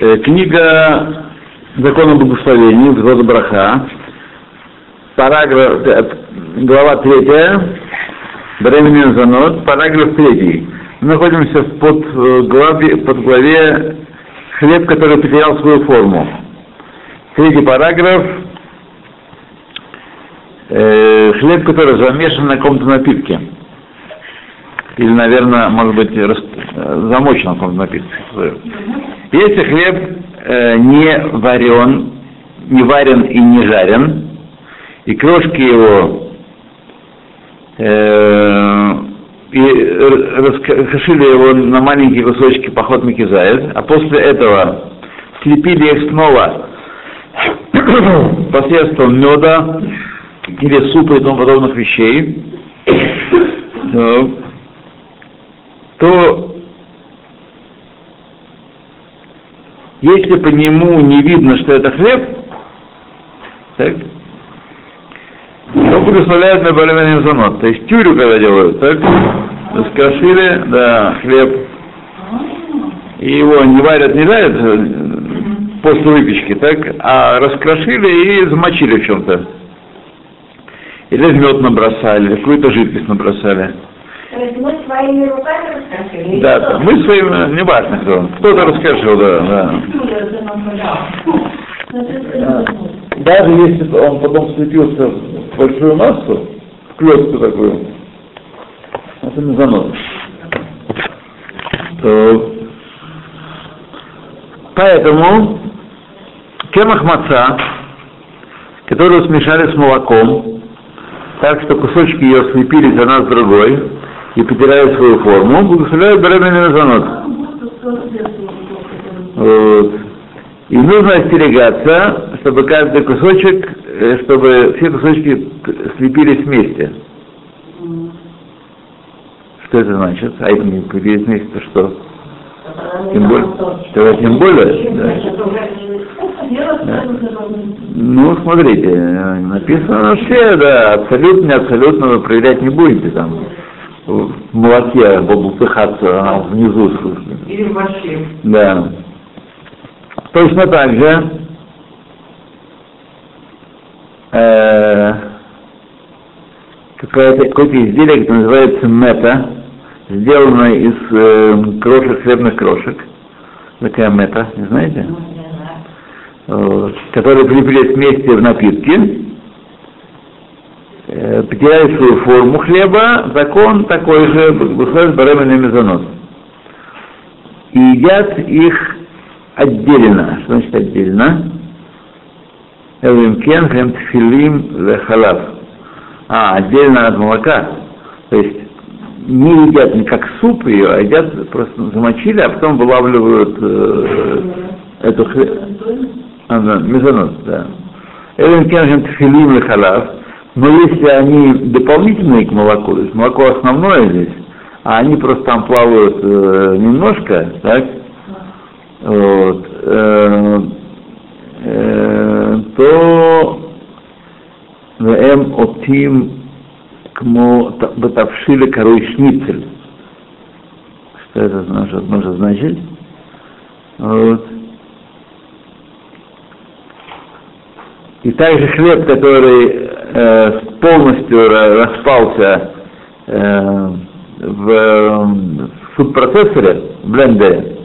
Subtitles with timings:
[0.00, 1.24] Э, Книга
[1.78, 3.88] Закон о благословении, Гзода Браха,
[5.16, 6.10] параграф, э,
[6.58, 7.10] глава 3,
[8.60, 10.68] Бременен Занот, параграф 3.
[11.00, 13.96] Мы находимся под э, главе, под главе
[14.60, 16.28] хлеб, который потерял свою форму.
[17.34, 18.24] Третий параграф,
[20.68, 23.40] хлеб, который замешан на каком-то напитке.
[24.96, 29.07] Или, наверное, может быть, замочен на каком-то напитке.
[29.30, 32.12] Если хлеб э, не варен,
[32.70, 34.38] не варен и не жарен,
[35.04, 36.32] и крошки его
[37.76, 38.94] э,
[39.52, 39.60] и
[40.38, 44.92] раскрошили его на маленькие кусочки поход Микизает, а после этого
[45.42, 46.66] слепили их снова
[48.52, 49.82] посредством меда
[50.60, 52.44] или супа и тому подобных вещей,
[55.98, 56.57] то
[60.00, 62.38] если по нему не видно, что это хлеб,
[63.76, 63.96] так,
[65.74, 67.60] то благословляют на более занот.
[67.60, 68.98] То есть тюрю, когда делают, так,
[69.74, 71.68] раскрошили, да, хлеб,
[73.18, 74.86] и его не варят, не варят э,
[75.82, 79.46] после выпечки, так, а раскрошили и замочили в чем-то.
[81.10, 83.74] Или в мед набросали, какую-то жидкость набросали.
[84.38, 86.40] То есть мы своими руками раскрошили?
[86.40, 89.70] Да, да, мы своими, не важно кто, кто-то раскрошил, да, да.
[93.16, 96.46] Даже если он потом слепился в большую массу,
[96.90, 97.86] в клетку такую,
[99.22, 99.86] это не занос.
[102.00, 102.54] То...
[104.76, 105.58] Поэтому
[106.70, 107.58] кемах маца,
[108.86, 110.62] которую смешали с молоком,
[111.40, 113.97] так что кусочки ее слепились одна с другой
[114.38, 117.04] и потеряют свою форму, благословляют беременный занос.
[119.34, 119.92] Вот.
[120.68, 125.48] И нужно остерегаться, чтобы каждый кусочек, э, чтобы все кусочки
[125.96, 126.92] слепились вместе.
[129.66, 130.32] Что это значит?
[130.38, 131.94] А если не слепились вместе, то что?
[133.12, 133.48] Тем более,
[133.92, 135.14] тогда тем более, да.
[136.84, 137.04] да.
[137.94, 143.48] Ну, смотрите, написано все, да, абсолютно, абсолютно вы проверять не будете там.
[144.08, 146.90] В молоке бабусыхаться, она внизу.
[147.46, 148.26] Или в вообще.
[148.42, 148.90] Да.
[150.32, 151.30] Точно так же
[154.32, 155.12] э,
[156.96, 159.50] какое-то, какое-то изделие, которое называется мета,
[160.08, 163.04] сделанное из э, крошек, хлебных крошек.
[163.80, 165.06] Такая мета, не знаете?
[166.46, 169.37] Э, которые прилепились вместе в напитки, э,
[171.08, 176.02] потеряли свою форму хлеба, закон такой же, благословен баремен мезонос.
[177.72, 178.96] И едят их
[179.56, 180.40] отдельно.
[180.42, 181.52] Что значит отдельно?
[183.00, 185.38] Элвимкен, хем тфилим, халав.
[186.28, 187.68] А, отдельно от молока.
[188.30, 188.56] То есть
[189.26, 194.42] не едят не как суп ее, а едят, просто замочили, а потом вылавливают э,
[195.02, 195.58] эту хлеб.
[196.48, 197.66] А, да, мезонос, да.
[198.36, 200.08] Элвимкен, хем тфилим, халав.
[200.58, 204.34] Но если они дополнительные к молоку, то есть молоко основное здесь,
[204.82, 207.84] а они просто там плавают э, немножко, так,
[209.02, 210.60] вот, э,
[211.62, 213.72] э, то
[214.98, 216.32] вм отим
[217.12, 219.64] кмо батавшили корой шницель.
[221.30, 222.78] Что это может, может значить?
[223.98, 224.44] Вот.
[228.24, 232.70] И также хлеб, который э, полностью распался
[233.26, 233.90] э,
[234.40, 237.78] в, в фуд-процессоре, в блендере,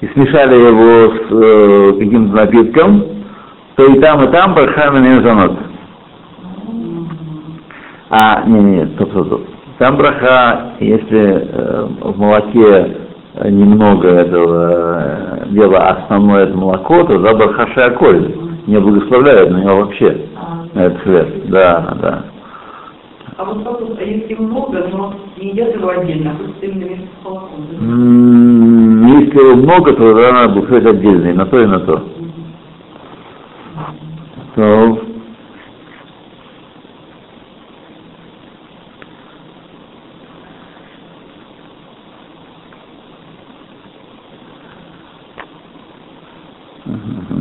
[0.00, 3.04] и смешали его с э, каким-то напитком,
[3.76, 5.58] то и там, и там бархана не занот.
[8.10, 9.46] А, не, не, стоп, стоп, стоп.
[9.78, 12.96] Там браха, если э, в молоке
[13.44, 18.34] немного этого дела, основное это молоко, то за браха шиаколь.
[18.66, 20.26] Не благословляют на него вообще,
[21.00, 21.48] хлеб.
[21.48, 22.24] Да, да.
[23.38, 27.24] А вот, пожалуйста, если много, но не едят его отдельно, а просто именно вместе с
[27.24, 29.08] молоком, да?
[29.08, 30.54] Если его много, то тогда надо
[30.86, 32.02] отдельно, и на то, и на то.
[34.54, 35.06] То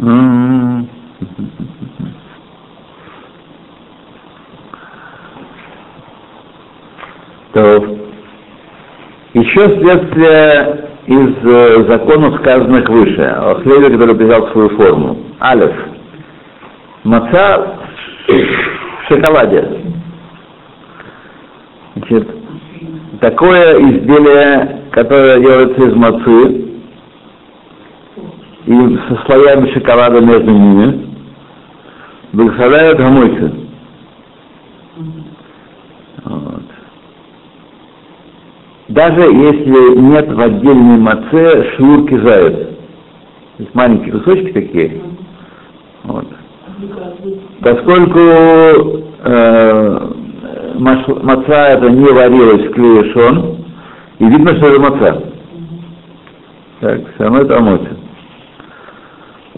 [0.05, 0.89] М.
[7.53, 7.97] То
[9.55, 15.17] еще следствие из э, законов, сказанных выше, о хлебе, который взял свою форму.
[15.41, 15.71] Алиф.
[17.03, 17.77] Маца
[18.27, 19.81] в шоколаде.
[21.95, 22.27] Значит,
[23.21, 26.65] такое изделие, которое делается из мацы,
[28.65, 31.15] и со слоями шоколада между ними,
[32.33, 33.53] благословляют гамойцы.
[36.25, 36.63] Вот.
[38.95, 42.69] Даже если нет в отдельной маце шнурки заяц.
[43.57, 45.01] Есть маленькие кусочки такие.
[46.05, 46.25] Вот.
[47.59, 49.99] Поскольку э,
[50.75, 53.65] маца это не варилась в клеешон,
[54.19, 55.23] и видно, что это маца.
[56.79, 57.97] Так, все равно это омоется.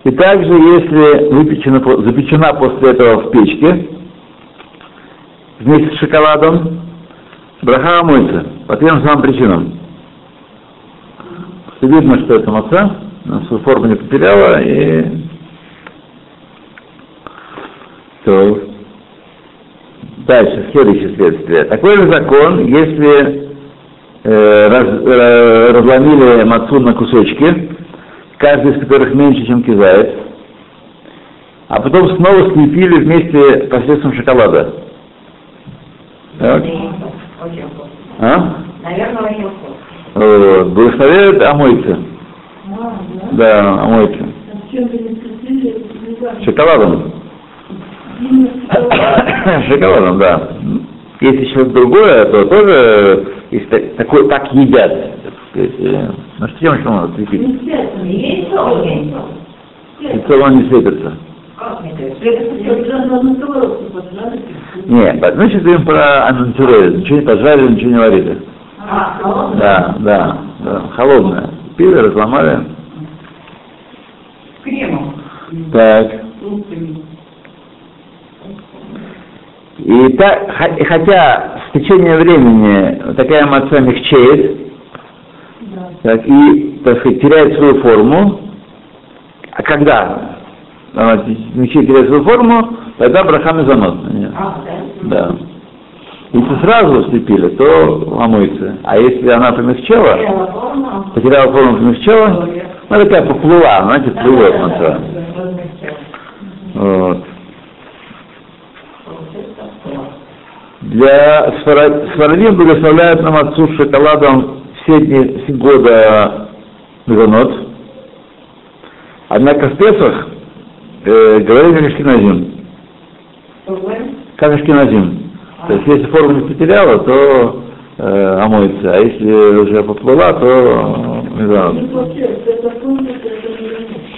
[0.04, 3.88] И также, если выпечена, запечена после этого в печке,
[5.60, 6.87] вместе с шоколадом,
[7.62, 8.46] браха омоется.
[8.68, 9.80] По тем самым причинам.
[11.82, 15.28] Видно, что это маца, она свою форму не потеряла, и
[18.26, 18.60] то
[20.28, 21.64] дальше, следующее следствие.
[21.66, 23.50] Такой же закон, если
[24.24, 27.70] э, раз, э, разломили мацу на кусочки,
[28.38, 30.14] каждый из которых меньше, чем кизает,
[31.70, 34.74] а потом снова слепили вместе посредством шоколада.
[36.40, 36.64] Так?
[38.20, 38.56] А?
[38.84, 39.76] Наверное, вкусно.
[40.16, 40.68] Вот.
[40.70, 41.98] Благословляют омойцы.
[43.34, 44.26] Да, омойцы.
[46.44, 47.12] Шоколадом.
[49.70, 50.50] Шоколадом, да.
[51.22, 54.92] Если что-то другое, то тоже если так- такой, так едят.
[55.56, 56.10] э,
[56.40, 57.62] Ну что чем можно слепить?
[57.64, 59.26] Яйцо, яйцо.
[60.00, 61.14] Яйцо оно не слепится.
[64.86, 65.20] Нет,
[65.50, 66.98] сейчас говорим про анантюрез.
[66.98, 68.42] Ничего не пожарили, ничего не варили.
[68.80, 69.60] А, холодное?
[69.60, 70.82] Да, да, да.
[70.96, 71.50] Холодное.
[71.76, 72.60] Пили, разломали.
[74.64, 75.16] Кремом.
[75.74, 76.12] Так.
[79.80, 80.52] И так,
[80.88, 84.58] хотя с течением времени такая маца мягчеет,
[86.04, 88.42] так, и, так сказать, теряет свою форму,
[89.52, 90.37] а когда
[90.98, 91.18] она
[91.86, 93.24] теряет свою форму, тогда
[94.04, 94.32] на нее.
[94.36, 94.64] А,
[95.04, 95.36] да.
[96.34, 98.78] Если сразу слепили, то омыться.
[98.84, 102.50] А если она помягчела, потеряла форму, помягчела,
[102.90, 105.02] ну такая поплыла, знаете, плывет маца.
[106.74, 107.24] Вот.
[110.82, 116.50] Для сфара- сфарадим благословляют нам отцу с шоколадом все дни года
[117.06, 117.68] Мезонот.
[119.30, 120.28] Однако в Песах
[121.06, 122.66] э, говорили Ашкеназим.
[124.38, 125.32] Как Ашкеназим.
[125.68, 127.64] То есть если форму не потеряла, то
[127.98, 132.14] э, омоется, а если уже поплыла, то э, Мезонот.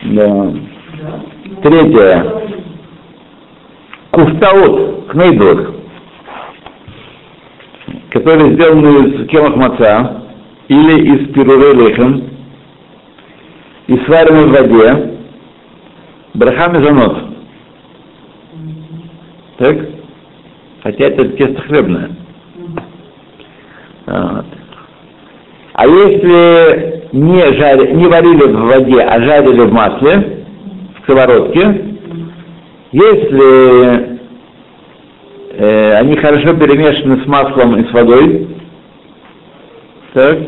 [0.03, 0.53] Да.
[1.61, 2.25] Третье.
[4.11, 5.75] Куфтаут, кнейдот,
[8.11, 10.23] которые сделаны из кемах маца
[10.67, 12.29] или из пюре лехем
[13.87, 15.08] и сварены в воде,
[16.39, 17.17] брахами занот.
[19.57, 19.77] Так?
[20.83, 22.11] Хотя это тесто хлебное.
[24.05, 24.45] Вот.
[25.73, 30.45] А если не, жари, не варили в воде, а жарили в масле,
[30.95, 31.95] в сковородке,
[32.91, 34.19] если
[35.57, 38.47] э, они хорошо перемешаны с маслом и с водой,
[40.13, 40.39] так,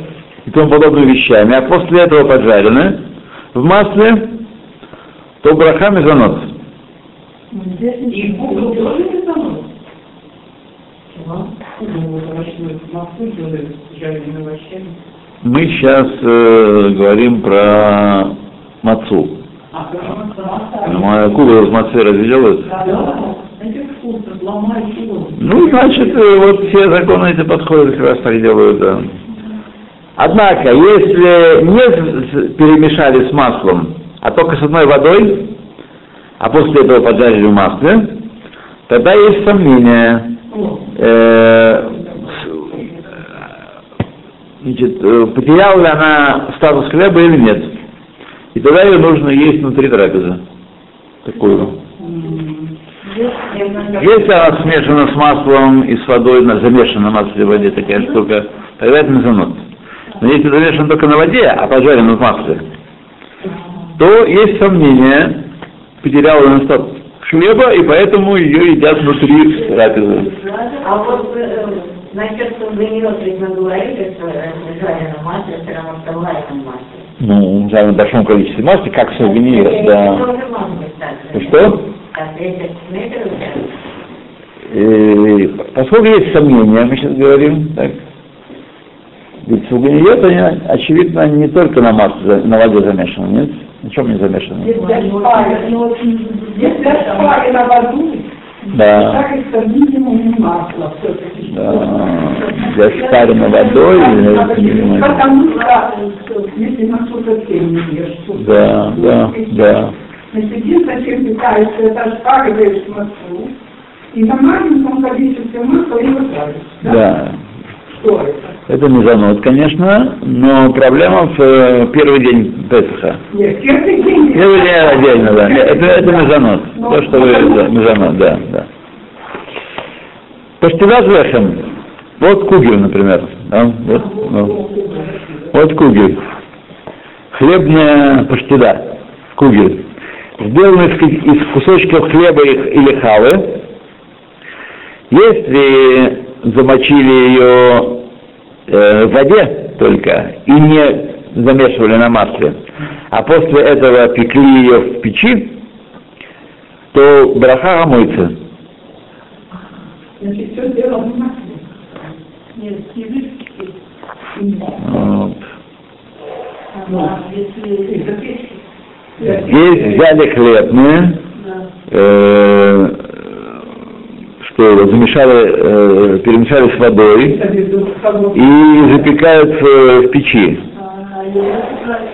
[0.45, 2.99] и тому подобными вещами, а после этого поджарены
[3.53, 4.40] в масле,
[5.41, 6.37] то брахами занос.
[7.51, 9.21] И буквы тоже
[14.37, 14.87] овощами.
[15.43, 18.35] Мы сейчас э, говорим про
[18.83, 19.37] мацу.
[19.73, 22.65] А, куба из мацы разве делают?
[25.39, 29.01] Ну, значит, э, вот все законы эти подходят, как раз так делают, да.
[30.17, 35.57] Однако, если не перемешали с маслом, а только с одной водой,
[36.37, 38.17] а после этого поджарили в масле,
[38.87, 40.37] тогда есть сомнение,
[40.97, 41.89] э,
[44.61, 47.63] значит, э, потеряла ли она статус хлеба или нет.
[48.53, 50.39] И тогда ее нужно есть внутри трапезы.
[51.25, 51.79] Такую.
[53.13, 58.01] Если она смешана с маслом и с водой, на- замешана на масле и воде такая
[58.03, 58.47] штука,
[58.77, 59.55] тогда это мезонот.
[60.21, 62.61] Но если замешан только на воде, а пожарен в масле,
[63.97, 65.43] то есть сомнение,
[66.03, 70.31] потеряла она статус хлеба, и поэтому ее едят внутри трапезы.
[70.85, 71.65] А вот э,
[72.13, 76.81] Насчет сувениров, ведь мы говорили, что жареное масло, все равно вставляет масло.
[77.21, 80.19] Ну, в большом количестве масла, как сувенир, да.
[81.33, 81.81] И что?
[84.73, 87.91] И, поскольку есть сомнения, мы сейчас говорим, так,
[89.47, 93.49] ведь они, очевидно, не только на масле, на воде замешаны, нет?
[93.83, 94.63] На чем не замешаны?
[94.63, 94.83] Если
[96.83, 98.15] шпаги на воду,
[98.77, 99.25] Да.
[99.35, 101.51] и минимум масла все-таки.
[101.53, 101.71] Да.
[102.75, 103.99] Для спаренной водой
[105.01, 109.93] Потому что, если на что-то темный ешь, что-то- Да, да, да.
[110.33, 113.49] Значит, единственное, чем питается, это шпага даешь маслу,
[114.13, 116.55] и на маленьком количестве масла его жаришь.
[116.83, 117.31] Да.
[117.31, 117.50] Что
[118.03, 118.51] это?
[118.67, 123.17] Это мезонот, конечно, но проблема в э, первый день Песха.
[123.33, 124.33] Нет, первый день.
[124.33, 125.49] Первый день отдельно, да.
[125.49, 126.61] Это, это мезонот.
[126.75, 128.67] То, что вы, да, мезонот, да, да.
[130.61, 131.59] Паштила лехем.
[132.19, 133.27] Вот кугель, например.
[133.49, 134.69] да, вот, ну.
[135.53, 136.19] вот кугель.
[137.31, 138.75] Хлебная паштила.
[139.35, 139.85] Кугель.
[140.39, 143.61] Сделанный из, из кусочков хлеба или хавы.
[145.09, 148.01] Если замочили ее
[148.67, 152.53] э, в воде только и не замешивали на масле,
[153.09, 155.51] а после этого пекли ее в печи,
[156.93, 158.31] то браха омыться.
[160.21, 161.41] Значит, все дело в масле.
[162.57, 163.73] Нет, физически.
[166.89, 167.17] Вот.
[169.19, 171.19] Здесь взяли хлебные,
[171.91, 173.00] э,
[174.61, 177.41] что его замешали, э, перемешали с водой
[178.35, 180.59] и запекают в, в печи.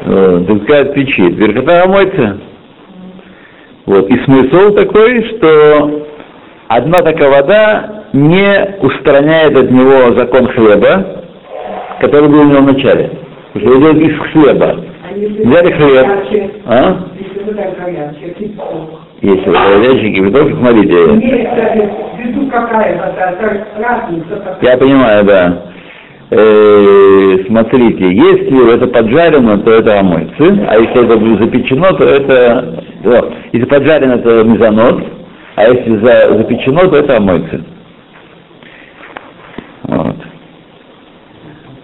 [0.05, 1.29] Вот, запекают в печи.
[1.29, 2.37] Когда омоется?
[3.85, 4.09] Вот.
[4.09, 6.05] И смысл такой, что
[6.69, 11.23] одна такая вода не устраняет от него закон хлеба,
[11.99, 13.11] который был у него в начале.
[13.53, 14.85] Потому из хлеба.
[15.15, 16.51] Взяли хлеб.
[16.65, 16.97] А?
[19.53, 20.49] Так горячее, кипяток.
[20.57, 20.93] Смотрите,
[24.61, 25.63] я понимаю, да.
[26.29, 32.83] Э, смотрите, если это поджарено, то это омойцы, а если это запечено, то это...
[33.05, 35.03] о, если поджарено, это мезонот,
[35.55, 37.63] а если за- запечено, то это омойцы.
[39.83, 40.15] Вот.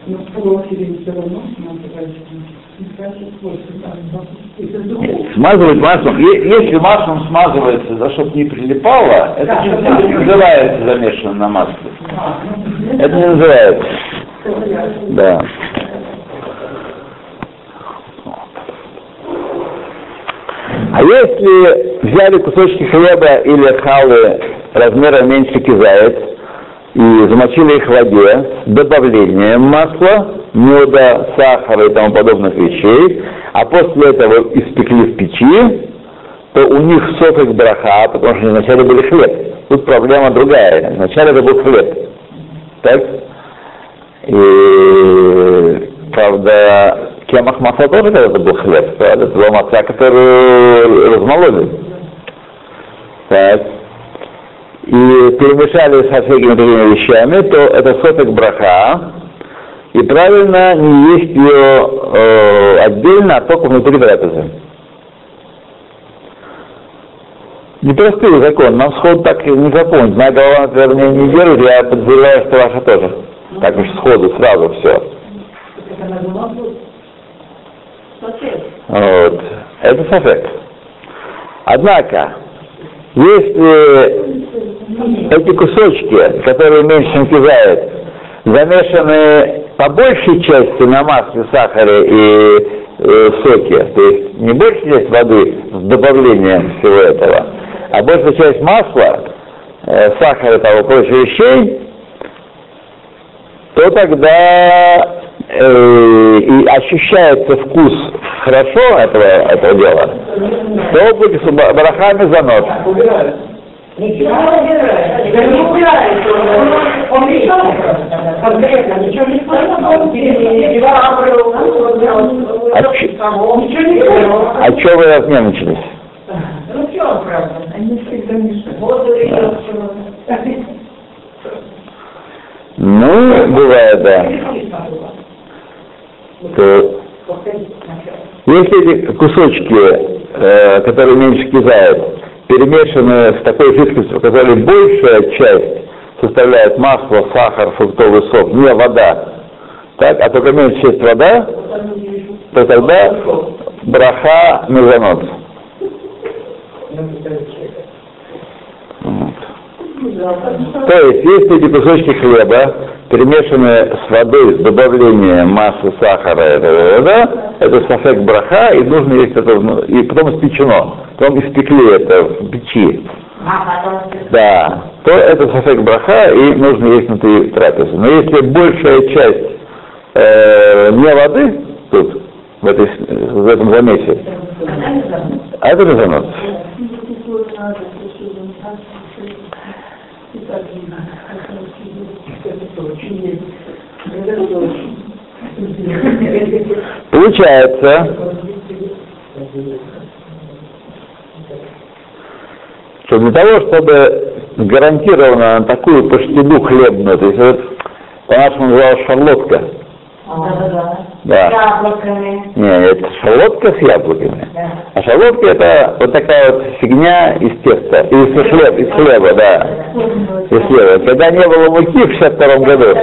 [0.07, 0.17] Ну,
[5.35, 10.19] смазывать маслом, если маслом смазывается, да, чтобы не прилипало, это Да, не, да, не да.
[10.19, 11.75] называется замешанным на масле.
[12.17, 12.37] А,
[12.79, 13.85] ну, Это не называется.
[15.09, 15.41] Да.
[20.95, 24.39] А если взяли кусочки хлеба или халы
[24.73, 26.37] размером меньше кизает
[26.93, 33.23] и замочили их в воде с добавлением масла, меда, сахара и тому подобных вещей,
[33.53, 35.89] а после этого испекли в печи,
[36.53, 39.67] то у них софик браха, потому что вначале были хлеб.
[39.69, 40.91] Тут проблема другая.
[40.91, 42.09] Вначале это был хлеб.
[42.83, 43.01] Так?
[44.27, 49.25] И, правда, кемах масла тоже когда-то был хлеб, правда?
[49.25, 51.69] Это была маца, которую размололи.
[53.29, 53.61] Так.
[54.85, 59.13] И перемешали со всякими другими вещами, то это соток браха,
[59.93, 64.49] и правильно не есть ее э, отдельно, а только внутри трапезы.
[67.83, 70.15] Непростый закон, нам сход так и не запомнить.
[70.15, 73.17] Моя голова, например, мне не держит, я подозреваю, что ваша тоже.
[73.61, 75.03] Так уж сходу, сразу все.
[78.87, 79.41] Вот.
[79.81, 80.49] Это сафек.
[81.65, 82.35] Однако,
[83.15, 84.33] если
[85.31, 87.91] эти кусочки, которые меньше кизают,
[88.45, 92.67] замешаны по большей части на масле, сахаре и
[92.99, 97.47] э, соке, то есть не большая часть воды с добавлением всего этого,
[97.91, 99.23] а большая часть масла,
[99.85, 101.81] э, сахара и того прочих вещей,
[103.75, 105.22] то тогда э,
[105.59, 107.93] и ощущается вкус
[108.41, 110.09] хорошо этого, этого дела,
[110.93, 112.65] то будет с ба- барахами занос.
[122.75, 122.81] А
[123.15, 123.65] сказал.
[124.59, 125.77] А что вы разнервничались?
[126.73, 127.55] Ну что, правда?
[127.75, 128.79] Они всегда мешают.
[132.77, 134.25] Ну, бывает, да.
[136.55, 137.01] То,
[138.45, 145.85] если эти кусочки, э, которые меньше кизают, перемешаны с такой жидкостью, которой большая часть
[146.21, 149.29] составляет масло, сахар, фруктовый сок, не вода,
[149.97, 151.47] так, а только имеет часть вода,
[152.53, 153.23] то тогда
[153.83, 155.23] браха мезонот.
[159.01, 159.33] Вот.
[160.87, 166.59] То есть, если эти кусочки хлеба перемешаны с водой, с добавлением массы, сахара, и
[166.99, 167.29] вода,
[167.59, 169.51] это сафек браха, и нужно есть это,
[169.85, 173.05] и потом испечено, потом испекли это в печи,
[174.31, 177.95] да, то это сафек браха, и нужно есть внутри трапезы.
[177.95, 179.45] Но если большая часть
[180.15, 182.21] э, не воды тут,
[182.61, 182.87] в, этой,
[183.29, 184.25] в этом замесе,
[185.61, 186.25] а это мезонот.
[197.11, 198.15] Получается,
[203.05, 207.59] что для того, чтобы гарантированно на такую паштеду хлебную, то есть вот,
[208.27, 209.61] по-нашему называлась шарлотка,
[211.25, 212.51] да, Яблоками.
[212.55, 214.71] не, это шарлотка с яблоками, Да.
[214.95, 219.67] а шарлотка это вот такая вот фигня из теста, из хлеба, из хлеба, да,
[220.49, 221.05] из хлеба.
[221.05, 222.97] Когда не было муки в 62 году,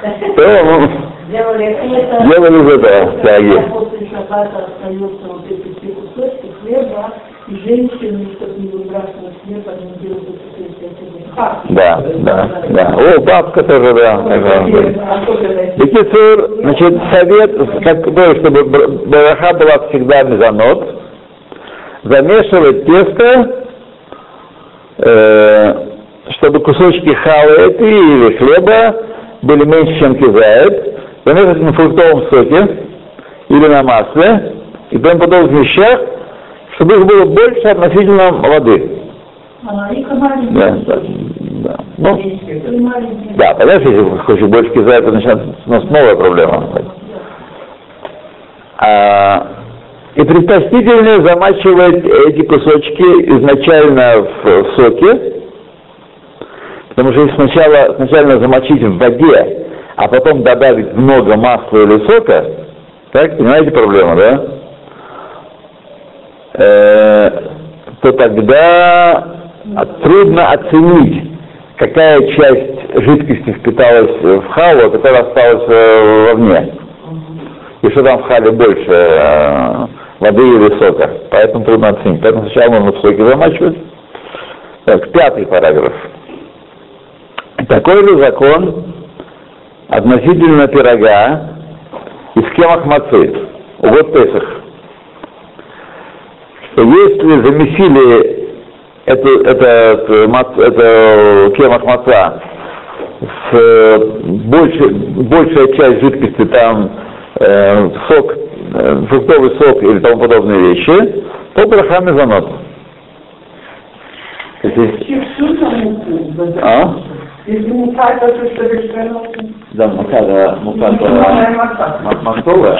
[0.00, 0.88] то ну,
[1.30, 2.24] Делали это.
[2.24, 3.70] делали из этого тяги.
[3.70, 7.12] После шаббата остается вот эти все кусочки хлеба,
[7.46, 12.94] и женщины, чтобы не выбрасывать хлеб, они делают вот эти Да, да, да.
[12.96, 14.16] О, бабка тоже, да.
[15.76, 21.00] Бекицур, значит, совет, как, то, чтобы браха была всегда мезонот,
[22.02, 23.66] замешивать тесто,
[24.98, 25.74] э,
[26.30, 29.10] чтобы кусочки халы или хлеба
[29.42, 32.84] были меньше, чем кизает, замешивать на фруктовом соке
[33.48, 34.54] или на масле
[34.90, 36.00] и тому подобных вещах,
[36.74, 39.00] чтобы их было больше относительно воды.
[39.66, 39.90] А.
[40.50, 41.02] Да, да,
[41.62, 41.76] да.
[41.98, 42.18] Ну,
[43.36, 46.82] да, понимаешь, если хочешь больше кизает, то начнется у нас новая проблема.
[48.78, 49.46] А,
[50.14, 55.42] и предпочтительнее замачивать эти кусочки изначально в, в соке,
[57.12, 62.44] если сначала, сначала замочить в воде, а потом добавить много масла или сока,
[63.12, 64.44] так, понимаете проблему, да?
[66.54, 67.30] Э,
[68.02, 69.24] то тогда
[70.02, 71.30] трудно оценить,
[71.76, 76.74] какая часть жидкости впиталась в халу, а которая осталась э, вовне.
[77.82, 79.86] И что там в хале больше, э,
[80.20, 81.10] воды или сока.
[81.30, 82.20] Поэтому трудно оценить.
[82.22, 83.76] Поэтому сначала нужно в соке замачивать.
[84.84, 85.92] Так, пятый параграф.
[87.70, 88.84] Такой же закон
[89.86, 91.50] относительно пирога
[92.34, 93.32] из кемах мацы.
[93.78, 94.42] Вот Песах.
[96.72, 98.50] Что если замесили
[99.06, 100.10] эту, этот,
[100.58, 102.42] это кемах маца
[103.52, 106.90] с больше, большая часть жидкости там
[107.38, 108.34] э, сок,
[108.74, 112.50] э, фруктовый сок или тому подобные вещи, то браха мезонот.
[116.62, 117.09] А?
[117.50, 117.74] Это
[119.72, 122.00] Да, мука, да, мука, Мука, мука.
[122.04, 122.78] ма- мактовая.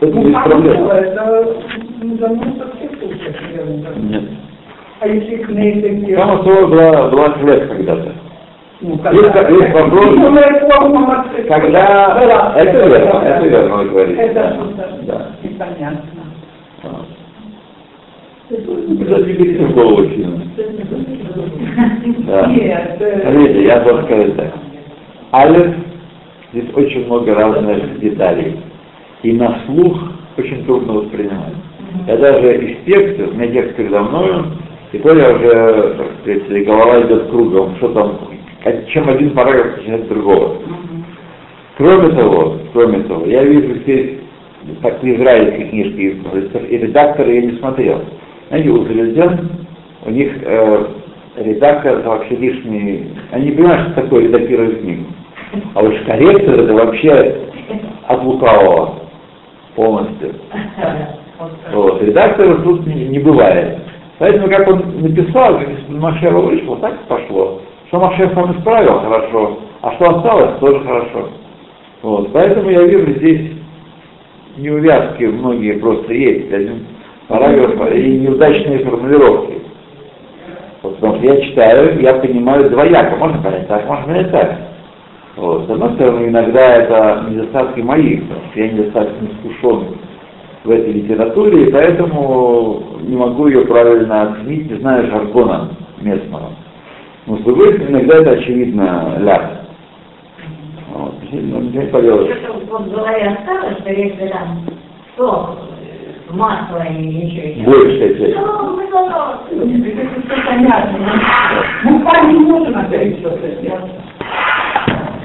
[0.00, 0.88] Это без мука, проблем.
[0.88, 1.44] это
[2.00, 3.94] за мной совсем слушать, наверное.
[3.96, 4.22] Нет.
[5.00, 8.12] А если кнейты Там мактовая была, была хлеб когда-то.
[8.82, 10.06] Ну, Есть- есть вопрос.
[10.06, 10.34] Ну,
[11.36, 11.48] это.
[11.48, 12.14] Когда...
[12.14, 14.22] Да, Это верно, это верно вы говорите.
[14.22, 14.88] Это да.
[15.02, 15.26] Да.
[15.42, 16.09] непонятно.
[19.18, 20.42] Не берите в голову сильно.
[22.26, 22.44] Да.
[23.22, 24.54] Смотрите, я должен сказать так.
[25.32, 25.74] Алиф,
[26.52, 28.56] здесь очень много разных деталей.
[29.22, 30.00] И на слух
[30.36, 31.54] очень трудно воспринимать.
[32.06, 34.46] Я даже из текста, у меня текст передо мною,
[34.92, 38.18] и то я уже, так сказать, голова идет кругом, что там,
[38.88, 40.56] чем один параграф начинает другого.
[41.76, 44.18] Кроме того, кроме того, я вижу здесь,
[44.82, 46.16] как в израильской книжке,
[46.68, 48.02] и редактора я не смотрел.
[48.50, 49.48] Знаете, у Залезян,
[50.04, 50.84] у них э,
[51.36, 55.04] редактор вообще лишний, они понимают, что такое редактировать книгу.
[55.74, 57.36] А уж корректор это вообще
[58.08, 58.94] от лукавого
[59.76, 60.34] полностью.
[61.72, 62.02] Вот.
[62.02, 63.78] Редактора тут не, не бывает.
[64.18, 67.62] Поэтому, как он написал, как Машева вышло, так пошло.
[67.86, 71.28] Что Машев сам исправил, хорошо, а что осталось, тоже хорошо.
[72.02, 72.32] Вот.
[72.32, 73.52] Поэтому я вижу здесь
[74.56, 76.50] неувязки многие просто есть.
[77.30, 79.62] Параграф и неудачные формулировки.
[80.82, 83.16] Вот, потому что я читаю, я понимаю двояко.
[83.16, 84.58] Можно понять так, можно понять так.
[85.36, 85.66] Вот.
[85.66, 89.96] С одной стороны, иногда это недостатки моих, потому что я недостаточно искушен
[90.64, 96.50] в этой литературе, и поэтому не могу ее правильно оценить, не знаю жаргона местного.
[97.26, 99.50] Но с другой стороны, иногда это очевидно ляг.
[100.92, 101.14] Вот.
[101.30, 102.38] Ну, ничего не поделаешь.
[102.38, 104.66] Что-то в голове осталось, что там
[105.16, 105.69] сок, э,
[106.32, 108.36] масло и еще Большая часть.
[108.36, 109.34] Ну, мы готовы.
[109.50, 110.98] Это все понятно.
[111.84, 113.90] Мука не можно говорить, что это сделать.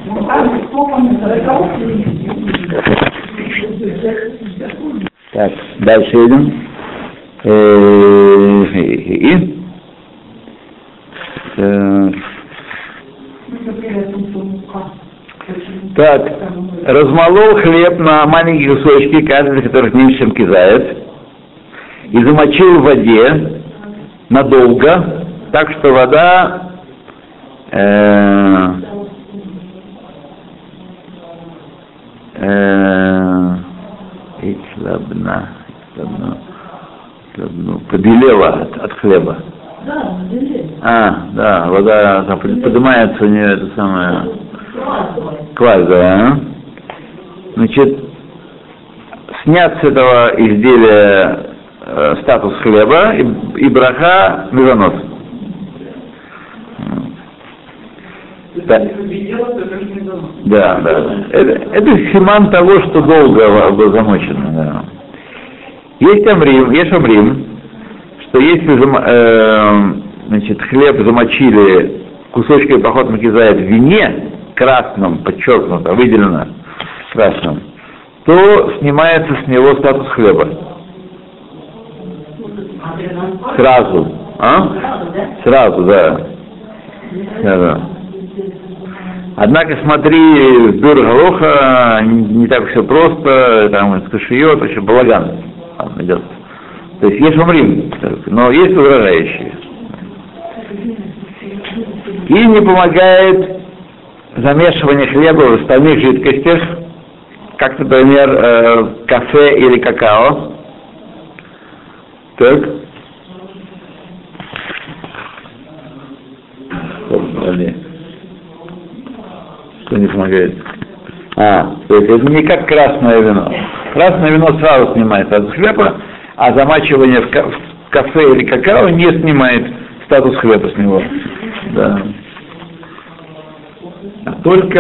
[0.06, 1.18] Мука с соком
[5.34, 6.68] Так, дальше идем.
[7.44, 9.56] Э, И
[11.58, 12.12] э,
[15.95, 16.21] Так,
[16.86, 21.03] размолол хлеб на маленькие кусочки, каждый из которых меньше, чем кизает,
[22.12, 23.62] и замочил в воде
[24.29, 26.71] надолго, так что вода
[27.71, 28.73] э,
[32.36, 33.55] э,
[34.41, 35.49] ислабна,
[35.93, 36.38] ислабна,
[37.34, 39.38] ислабну, побелела от, от хлеба.
[39.86, 40.17] Да.
[40.81, 44.23] А, да, вода там под- поднимается у нее это самое
[45.56, 46.30] квас, да.
[46.30, 46.39] а?
[47.56, 48.00] Значит,
[49.44, 51.39] снят с этого изделия
[51.82, 54.94] э, статус хлеба и, и браха мезонос.
[58.56, 58.80] Да.
[60.46, 61.26] Да, да.
[61.32, 64.52] Это, это симан того, что долго было замочено.
[64.52, 64.86] Да.
[66.00, 67.60] Есть амрим, есть амрим,
[68.22, 69.94] что если э,
[70.28, 76.48] значит, хлеб замочили кусочками поход макизает в вине, красном, подчеркнуто, выделено
[77.13, 77.62] красным,
[78.26, 80.48] то снимается с него статус хлеба.
[83.58, 84.12] Сразу.
[84.39, 84.70] А?
[85.44, 86.28] Сразу, да.
[87.44, 87.82] Да.
[89.38, 95.44] Однако смотри, в Дур Галоха не, не так все просто, там из кашиот, еще балаган
[95.78, 96.22] там идет.
[97.02, 97.91] То есть есть умрим,
[98.28, 99.52] но есть возражающие.
[102.30, 103.55] И не помогает
[104.36, 106.62] замешивание хлеба в остальных жидкостях,
[107.58, 110.54] как, например, э, кафе или какао.
[112.38, 112.60] Так.
[119.86, 120.56] Что не помогает?
[121.38, 123.54] А, то есть это не как красное вино.
[123.93, 126.02] Красное вино сразу снимает статус хлеба,
[126.38, 127.52] а замачивание в, ка-
[127.89, 129.67] кафе или какао не снимает
[130.06, 131.02] статус хлеба с него.
[131.74, 132.02] Да.
[134.26, 134.80] А только,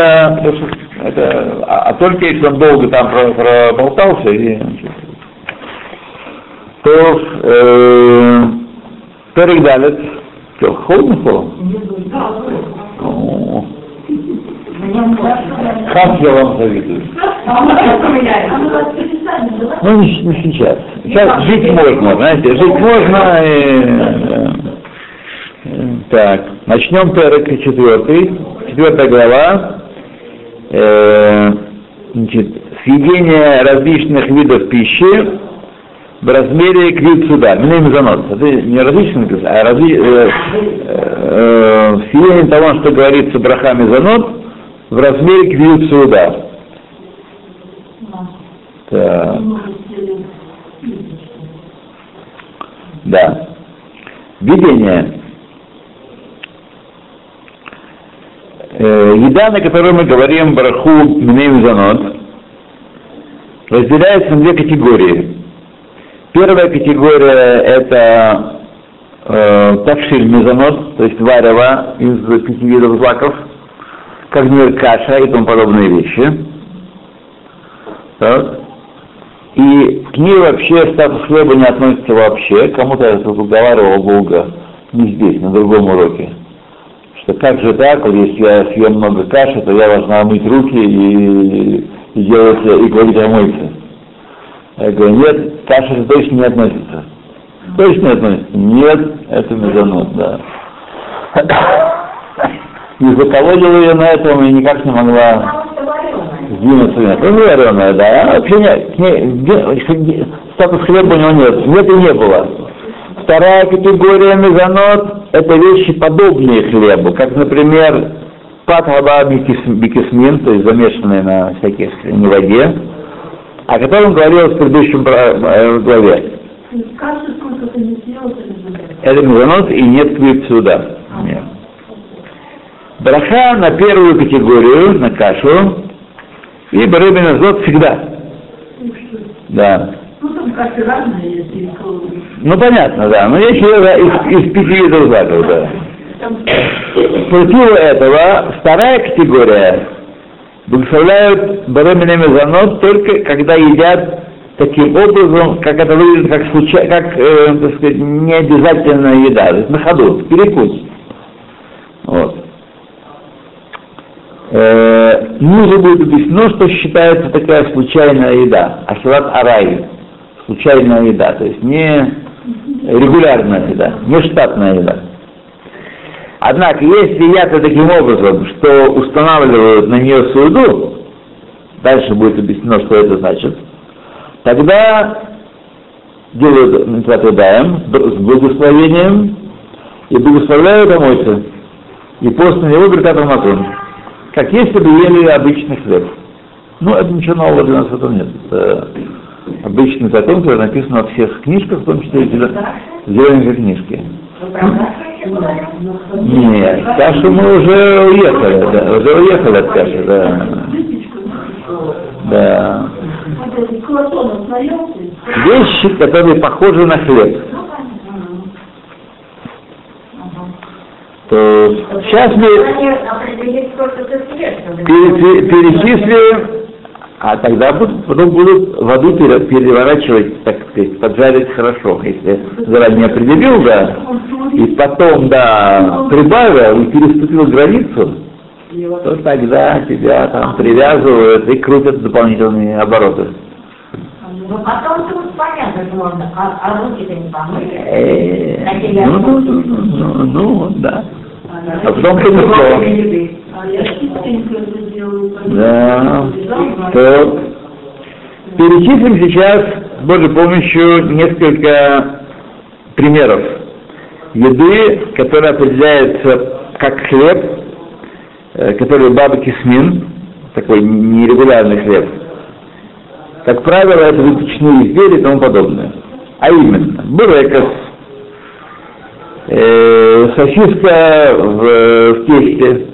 [1.03, 4.59] это, а, а только если он долго там про- проболтался, и,
[6.83, 8.43] то э,
[10.57, 11.53] что, холодно холодно?
[13.01, 13.65] О,
[15.93, 17.03] Как я вам завидую.
[19.83, 20.77] Ну, не, не сейчас.
[21.03, 23.43] Сейчас жить можно, знаете, жить можно.
[23.43, 24.74] И,
[26.11, 29.81] так, начнем Перек четвертый, четвертая глава.
[30.69, 31.51] Э,
[32.13, 32.47] значит,
[32.83, 35.39] съедение различных видов пищи
[36.21, 37.55] в размере крит суда.
[37.55, 38.25] Миней занос.
[38.29, 40.29] Это не различные написано, а разли, э,
[40.87, 44.43] э, съедение того, что говорится брахами занот,
[44.91, 46.45] в размере крит суда.
[48.89, 49.41] Так.
[53.05, 53.47] Да.
[54.41, 55.21] Видение.
[58.59, 61.19] Э, еда, на которой мы говорим браху
[61.65, 62.15] Занот,
[63.69, 65.35] разделяется на две категории.
[66.33, 68.59] Первая категория это
[69.25, 73.33] э, такшиль мезонот, то есть варево из пяти видов злаков,
[74.29, 76.45] как, например, каша и тому подобные вещи.
[78.19, 78.59] Так.
[79.55, 82.67] И к ней вообще статус хлеба не относится вообще.
[82.69, 84.51] Кому-то это уговаривал Волга
[84.91, 86.33] не здесь, на другом уроке.
[87.25, 91.89] Что как же так, если я съем много каши, то я должна мыть руки и,
[92.13, 93.71] и делать, и говорить о мойце.
[94.77, 97.03] Я говорю, нет, каша же точно не относится.
[97.77, 98.45] Точно не относится?
[98.53, 100.39] Нет, это мезонот, да.
[102.99, 105.65] И заколодила ее на этом и никак не могла
[106.49, 106.97] сдвинуться.
[106.97, 108.21] Нет, ну, вареная, да.
[108.21, 111.67] А вообще нет, не- не- статус хлеба у него нет.
[111.67, 112.64] Нет и не было.
[113.25, 118.11] Вторая категория мезонот– это вещи подобные хлебу, как, например,
[118.65, 122.71] патхаба бикисмин, то есть замешанные на всяких не воде,
[123.65, 126.39] о котором говорилось в предыдущем э, главе.
[129.01, 130.97] Это мезонот и нет клип сюда.
[132.99, 135.83] Браха на первую категорию, на кашу,
[136.69, 138.07] и барыбина зот всегда.
[139.49, 139.95] Да.
[140.25, 141.51] Ну, там разные есть.
[142.41, 143.27] Ну понятно, да.
[143.29, 145.69] Но я еще из, из пяти видов злаков, да.
[147.29, 149.87] Против этого вторая категория
[150.67, 154.23] благословляют Баремина Мезонот только когда едят
[154.57, 159.69] таким образом, как это выглядит, как, случай, как э, так сказать, необязательная еда, то есть
[159.69, 160.71] на ходу, перекус.
[162.05, 162.45] Вот.
[164.51, 169.85] Э, ниже будет объяснено, что считается такая случайная еда, ахилат арай,
[170.45, 172.13] случайная еда, то есть не
[172.83, 174.99] регулярная еда, не штатная еда.
[176.39, 181.05] Однако, если едят таким образом, что устанавливают на нее суду,
[181.81, 183.57] дальше будет объяснено, что это значит,
[184.43, 185.21] тогда
[186.33, 189.37] делают Митватедаем с благословением
[190.09, 191.41] и благословляют омойца.
[192.21, 193.65] И после него Беркат Рамакон.
[194.33, 196.07] Как если бы ели обычный хлеб.
[196.81, 198.27] Ну, это ничего нового для нас в этом нет.
[198.45, 198.87] Это
[199.63, 202.31] обычный закон, который написан во всех книжках, в том числе и в
[203.07, 204.03] зеленой книжке.
[206.13, 210.49] Нет, кашу мы уже уехали, да, уже уехали от каши, да.
[212.29, 212.89] Да.
[215.45, 217.37] Вещи, которые похожи на хлеб.
[221.29, 222.47] То сейчас мы
[225.49, 226.65] перечислим,
[227.19, 232.01] а тогда будут, потом будут воду переворачивать, так сказать, поджарить хорошо.
[232.03, 233.95] Если заранее определил, да,
[234.51, 238.15] и потом, да, прибавил и переступил границу,
[239.03, 243.27] то тогда тебя там привязывают и крутят дополнительные обороты.
[244.47, 247.81] Ну, потом тут понятно, что можно, а, а руки-то не помыли.
[247.87, 251.03] Э, ну, ну, ну, ну, ну, да.
[251.83, 252.79] А потом понесло.
[255.47, 256.31] Да.
[256.93, 257.39] То
[258.57, 259.63] перечислим сейчас
[260.01, 262.21] с Божьей помощью несколько
[262.95, 263.41] примеров
[264.33, 267.45] еды, которая определяется как хлеб,
[268.53, 270.09] э, который баба кисмин,
[270.53, 272.05] такой нерегулярный хлеб.
[273.45, 275.91] Как правило, это выпечные изделия и тому подобное.
[276.39, 277.69] А именно, бурекос,
[279.47, 282.87] э, сосиска в, в тесте,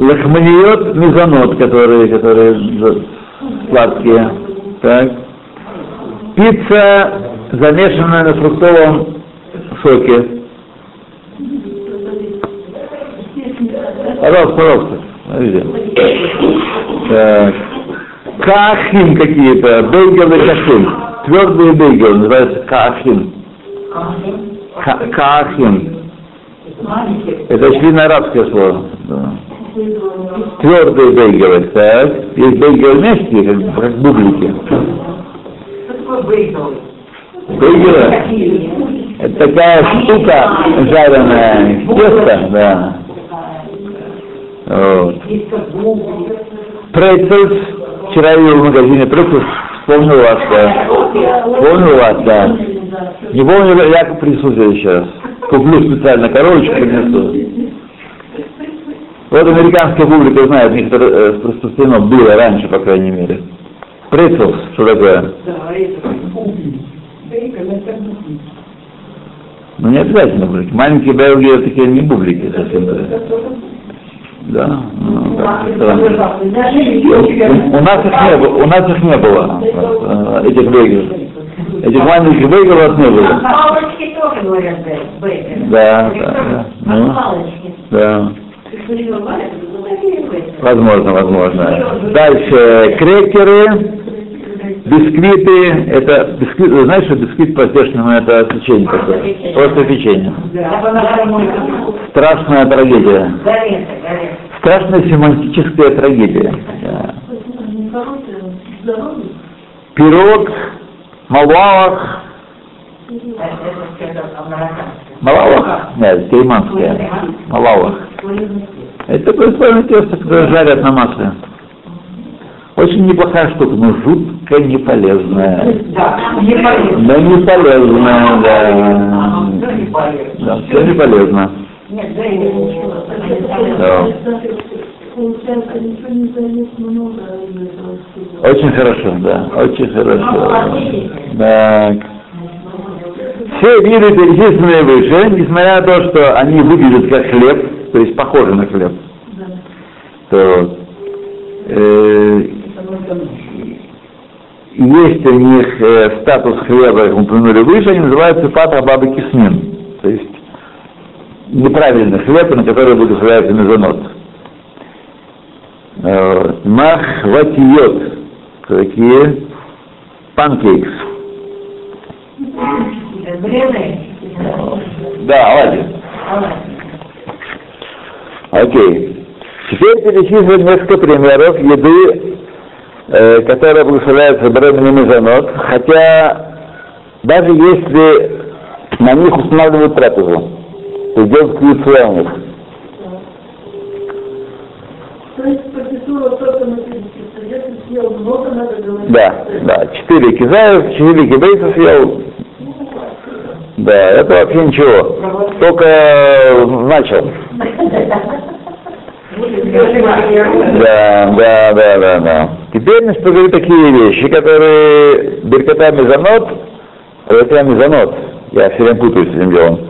[0.00, 3.04] лахманиот мезонот, которые, которые
[3.70, 4.30] сладкие,
[4.82, 5.12] так,
[6.36, 7.12] пицца,
[7.52, 9.22] замешанная на фруктовом
[9.82, 10.28] соке.
[14.20, 14.96] Пожалуйста, пожалуйста.
[17.08, 17.54] Так.
[18.40, 20.96] Каахим какие-то, бейгелы кашим.
[21.24, 23.32] Твердые бейгелы, называются каахим.
[25.12, 25.96] Каахим.
[27.48, 28.84] Это члено-арабское слово.
[29.08, 29.32] Да.
[29.76, 32.14] Твердые бейгелы, так.
[32.34, 34.54] Есть бейгелы мягкие, как, как бублики.
[37.60, 39.06] Бейгелы?
[39.18, 40.58] Это такая штука
[40.90, 42.96] жареная, тесто, да.
[44.66, 45.14] Вот.
[46.92, 47.52] Прецельс,
[48.10, 49.44] вчера я в магазине Прецельс,
[49.80, 50.86] вспомнил вас, да.
[51.54, 52.56] Вспомнил вас, да.
[53.32, 55.08] Не помню, я присутствую еще раз.
[55.50, 57.45] Куплю специально коробочку, принесу.
[59.30, 60.98] Вот американская публика знает, у них это
[61.48, 63.42] распространено было раньше, по крайней мере.
[64.10, 65.32] Прецелс, что такое?
[69.78, 70.72] Ну не обязательно бублики.
[70.72, 72.86] Маленькие белги такие не бублики совсем.
[74.48, 75.66] Да, ну, так,
[76.40, 76.50] у
[77.82, 81.18] нас их не было, у нас их не было, э, этих бейгелов.
[81.82, 83.40] Этих маленьких бейгелов не было.
[83.42, 84.78] Палочки тоже говорят
[85.20, 85.66] бейгелы.
[85.66, 86.66] Да, да, да.
[86.84, 87.14] Ну,
[87.90, 88.32] да.
[90.60, 92.00] Возможно, возможно.
[92.12, 93.96] Дальше крекеры,
[94.84, 100.32] бисквиты, это бисквит, знаешь, что бисквит по-здешнему это печенье такое, просто печенье.
[102.10, 103.32] Страшная трагедия.
[104.58, 106.54] Страшная семантическая трагедия.
[109.94, 110.50] Пирог,
[111.28, 112.22] малавах,
[115.20, 115.96] Малавах?
[115.96, 117.10] Нет, кейманская.
[117.46, 117.94] Малавах.
[119.08, 121.32] Это такое тесто, которое жарят на масле.
[122.76, 125.76] Очень неплохая штука, но жутко неполезная.
[125.94, 127.08] Да, не полезно.
[127.08, 129.46] Да, не полезная, да.
[130.40, 131.50] Да, все не полезно.
[131.88, 132.16] Нет,
[133.78, 134.06] да,
[138.42, 140.50] Очень хорошо, да, очень хорошо.
[141.38, 141.96] Так.
[143.56, 148.54] Все виды, перечисленные выше, несмотря на то, что они выглядят как хлеб, то есть похожи
[148.54, 148.92] на хлеб,
[150.30, 150.76] то
[151.68, 152.48] э,
[154.78, 159.98] есть у них э, статус хлеба, как мы упомянули выше, они называются пата бабы кисмин.
[160.02, 160.30] То есть
[161.48, 164.12] неправильный хлеб, на который благословляется мезонот.
[166.02, 168.12] Э, Махватиот.
[168.68, 169.46] Такие
[170.34, 170.90] панкейкс.
[175.26, 176.65] Да, оладьи.
[178.62, 179.26] Окей.
[179.70, 182.36] Теперь перечислим несколько примеров еды,
[183.08, 186.46] э, которая благословляется бременем мезонот, хотя
[187.22, 188.30] даже если
[189.00, 190.50] на них устанавливают трапезу,
[191.14, 192.28] то идет к у них.
[199.08, 199.86] Да, да.
[199.86, 202.25] Четыре кизаев, четыре кибейца съел.
[203.78, 205.16] Да, это вообще ничего.
[205.60, 207.30] Только э, начал.
[210.80, 212.48] Да, да, да, да, да.
[212.72, 216.48] Теперь мы поговорим такие вещи, которые беркота мезонот,
[217.28, 218.14] беркота мезонот,
[218.52, 219.80] я все время путаюсь с этим делом.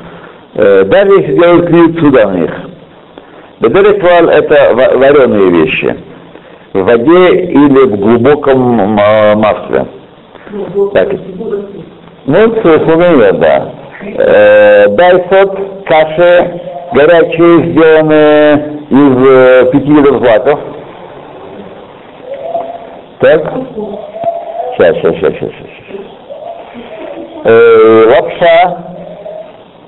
[0.55, 2.51] Э, Даже если делают клиют сюда на них.
[3.61, 5.97] Бедереквал это ва- вареные вещи.
[6.73, 9.87] В воде или в глубоком м, масле.
[10.93, 11.09] Так.
[12.27, 13.73] Ну, совершенно да.
[14.15, 16.61] Э, Дайсот, каши
[16.93, 20.61] горячие, сделанные из э, пяти видов злаков.
[23.21, 23.43] Так.
[24.77, 25.51] Сейчас, сейчас, сейчас, сейчас.
[25.51, 26.07] сейчас.
[27.45, 28.77] Э, лапша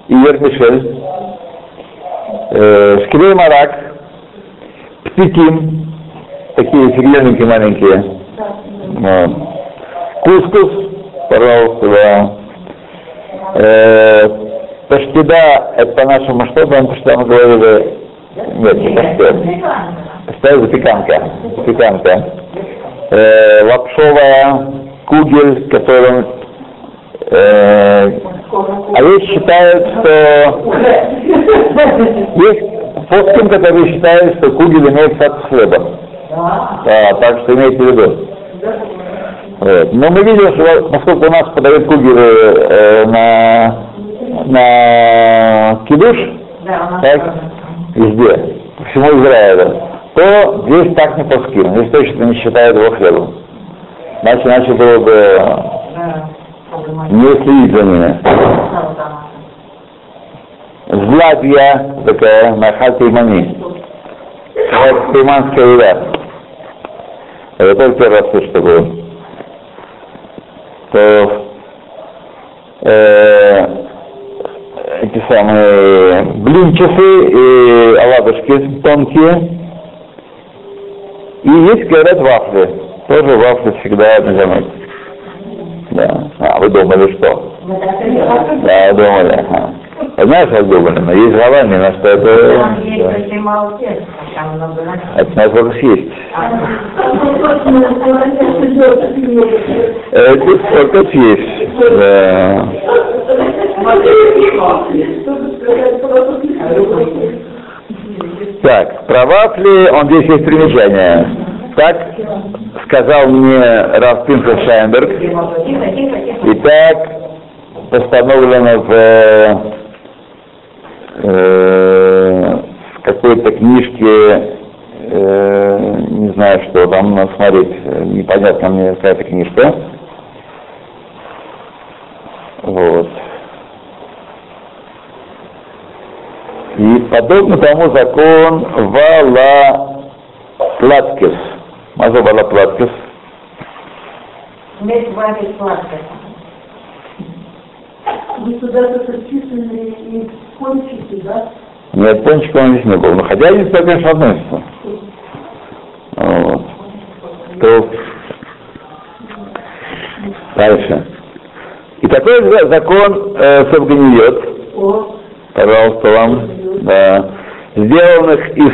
[0.08, 1.02] и вермишель.
[2.50, 3.78] Э, шкилей марак.
[5.04, 5.94] Птитим.
[6.56, 8.18] Такие фигленники маленькие.
[8.98, 9.30] Вот.
[10.22, 10.70] Кускус,
[11.30, 12.37] пожалуйста, да.
[13.54, 14.28] Э,
[14.88, 17.98] паштида, это по-нашему что там, что мы говорили?
[18.56, 19.36] Нет, не паштет.
[20.26, 21.30] Паштет запеканка.
[21.56, 22.32] Запеканка.
[23.10, 24.66] Э, лапшовая,
[25.06, 26.26] кугель, которым
[27.30, 30.10] э, а есть считают, что
[32.36, 35.78] есть постим, которые считают, что кугель имеет статус хлеба.
[36.84, 38.28] Да, так что имейте в виду.
[39.60, 39.92] Вот.
[39.92, 43.88] Но мы видим, что поскольку у нас подают кугелы э, на,
[44.46, 46.16] на кидуш,
[47.02, 47.34] так,
[47.94, 49.82] везде, по всему Израилю,
[50.14, 53.34] то здесь так не паским, здесь точно не считают его хлебом.
[54.22, 55.40] Иначе, иначе было бы
[57.10, 58.20] не следить за ними.
[60.90, 63.58] Златья такая, нахат мани.
[64.72, 65.98] Вот тайманская еда.
[67.58, 69.07] Это только первый раз слышу такое.
[70.92, 71.44] То
[72.82, 73.66] э,
[75.02, 79.58] эти самые блинчики и оладушки тонкие.
[81.44, 82.70] И есть, говорят, вафли.
[83.08, 84.72] Тоже вафли всегда заметке.
[85.90, 86.30] Да.
[86.38, 87.54] А, вы думали, что?
[88.62, 89.32] Да, думали.
[89.32, 89.74] Ага.
[90.16, 92.58] Знаешь, как думали, но есть голова, на что это...
[92.58, 93.96] Там есть да.
[95.16, 96.12] Это надо только съесть.
[100.12, 100.40] Это
[100.72, 101.68] только съесть.
[101.98, 102.68] Да.
[108.62, 111.26] Так, про вафли, он здесь есть примечание.
[111.76, 111.96] Так
[112.86, 113.60] сказал мне
[113.98, 115.10] Раф Пинхас Шайнберг.
[116.44, 117.18] И так
[117.90, 118.92] постановлено в
[121.22, 121.97] э,
[123.08, 124.58] какой-то книжке,
[125.10, 129.74] э, не знаю, что там надо смотреть, э, непонятно мне какая-то книжка.
[132.62, 133.08] Вот.
[136.76, 140.10] И подобно тому закон Вала
[140.78, 141.34] Платкис.
[141.96, 142.90] Маза Вала Платкис.
[144.80, 146.00] Вместе вами сладкое.
[148.40, 151.50] Вы сюда зачислены и кончите, да?
[151.94, 153.14] Нет, пончика он здесь не был.
[153.14, 154.62] Но хотя здесь, конечно, относится.
[156.16, 156.62] Вот.
[157.60, 157.88] То...
[160.56, 161.06] Дальше.
[162.00, 165.16] И такой за- закон э, Совганиет, О,
[165.54, 166.48] пожалуйста, вам,
[166.82, 167.30] да,
[167.74, 168.72] сделанных из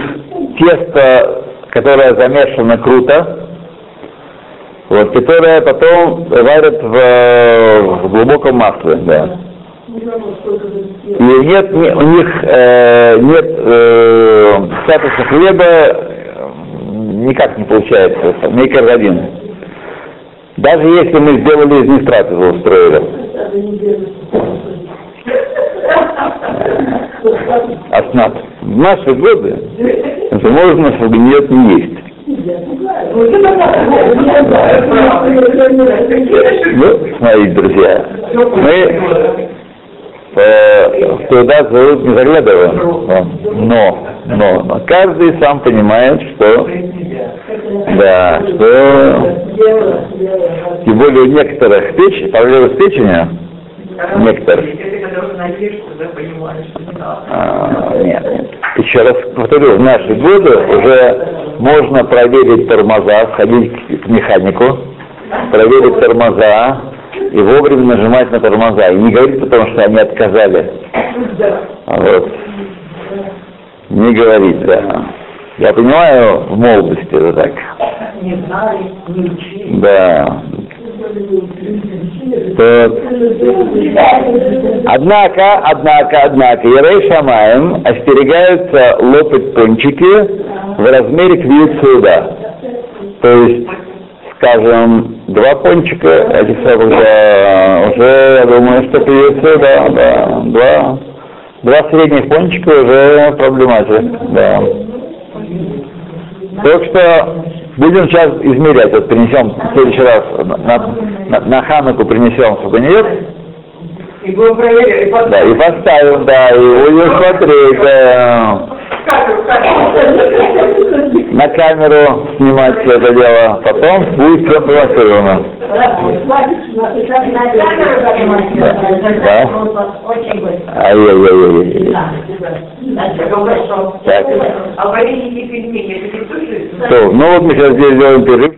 [0.59, 3.49] теста, которое замешано круто,
[4.91, 9.39] вот, которое потом варят в, в глубоком масле, да.
[11.07, 15.65] И нет, не- у них э, нет э, статуса хлеба,
[17.27, 19.21] никак не получается, мейкер один.
[20.57, 23.03] Даже если мы сделали из них трапезу, устроили.
[23.79, 24.09] делать.
[27.91, 28.33] Оснат.
[28.63, 29.57] В наши годы
[30.31, 32.01] это можно, нет не есть.
[36.77, 39.49] Ну, смотрите, друзья, мы,
[40.37, 42.73] э, туда зовут не заглядывая.
[42.73, 46.69] Но, но, но каждый сам понимает, что,
[47.99, 49.45] да, что,
[50.85, 53.29] тем более некоторых печ, проблемы с печенью,
[54.19, 54.65] некоторых,
[57.31, 58.51] а, нет, нет.
[58.77, 61.29] Еще раз повторю, в наши годы уже
[61.59, 64.79] можно проверить тормоза, сходить к механику,
[65.53, 66.94] проверить тормоза
[67.33, 68.89] и вовремя нажимать на тормоза.
[68.91, 70.71] И не говорить, потому что они отказали.
[71.87, 72.29] Вот.
[73.91, 75.07] Не говорить, да.
[75.59, 77.53] Я понимаю, в молодости это так.
[78.23, 79.81] Не знали, не учили.
[79.81, 80.43] Да.
[82.57, 82.91] То-
[84.87, 92.31] Однако, однако, однако, Ярей Шамаем остерегаются лопать пончики в размере суда.
[93.21, 93.69] То есть,
[94.45, 100.99] скажем, два пончика, этих самых, да, уже, я думаю, что квиет суда, да, два,
[101.63, 104.61] два средних пончика уже проблематика, да.
[106.63, 107.45] Так что
[107.79, 110.79] будем сейчас измерять, вот принесем в следующий раз на,
[111.29, 113.07] на, на Хануку принесем сувенир,
[114.25, 115.09] И будем проверять.
[115.09, 118.69] и да, и поставим, да, и будем смотреть, да?
[121.35, 125.43] На камеру снимать это дело, потом будет все провоцировано.
[129.25, 129.51] Да.
[130.77, 131.93] Ай-яй-яй-яй.
[132.83, 134.01] Да, хорошо.
[134.05, 134.27] Так.
[136.87, 138.53] Что, ну вот мы сейчас здесь сделаем перерыв.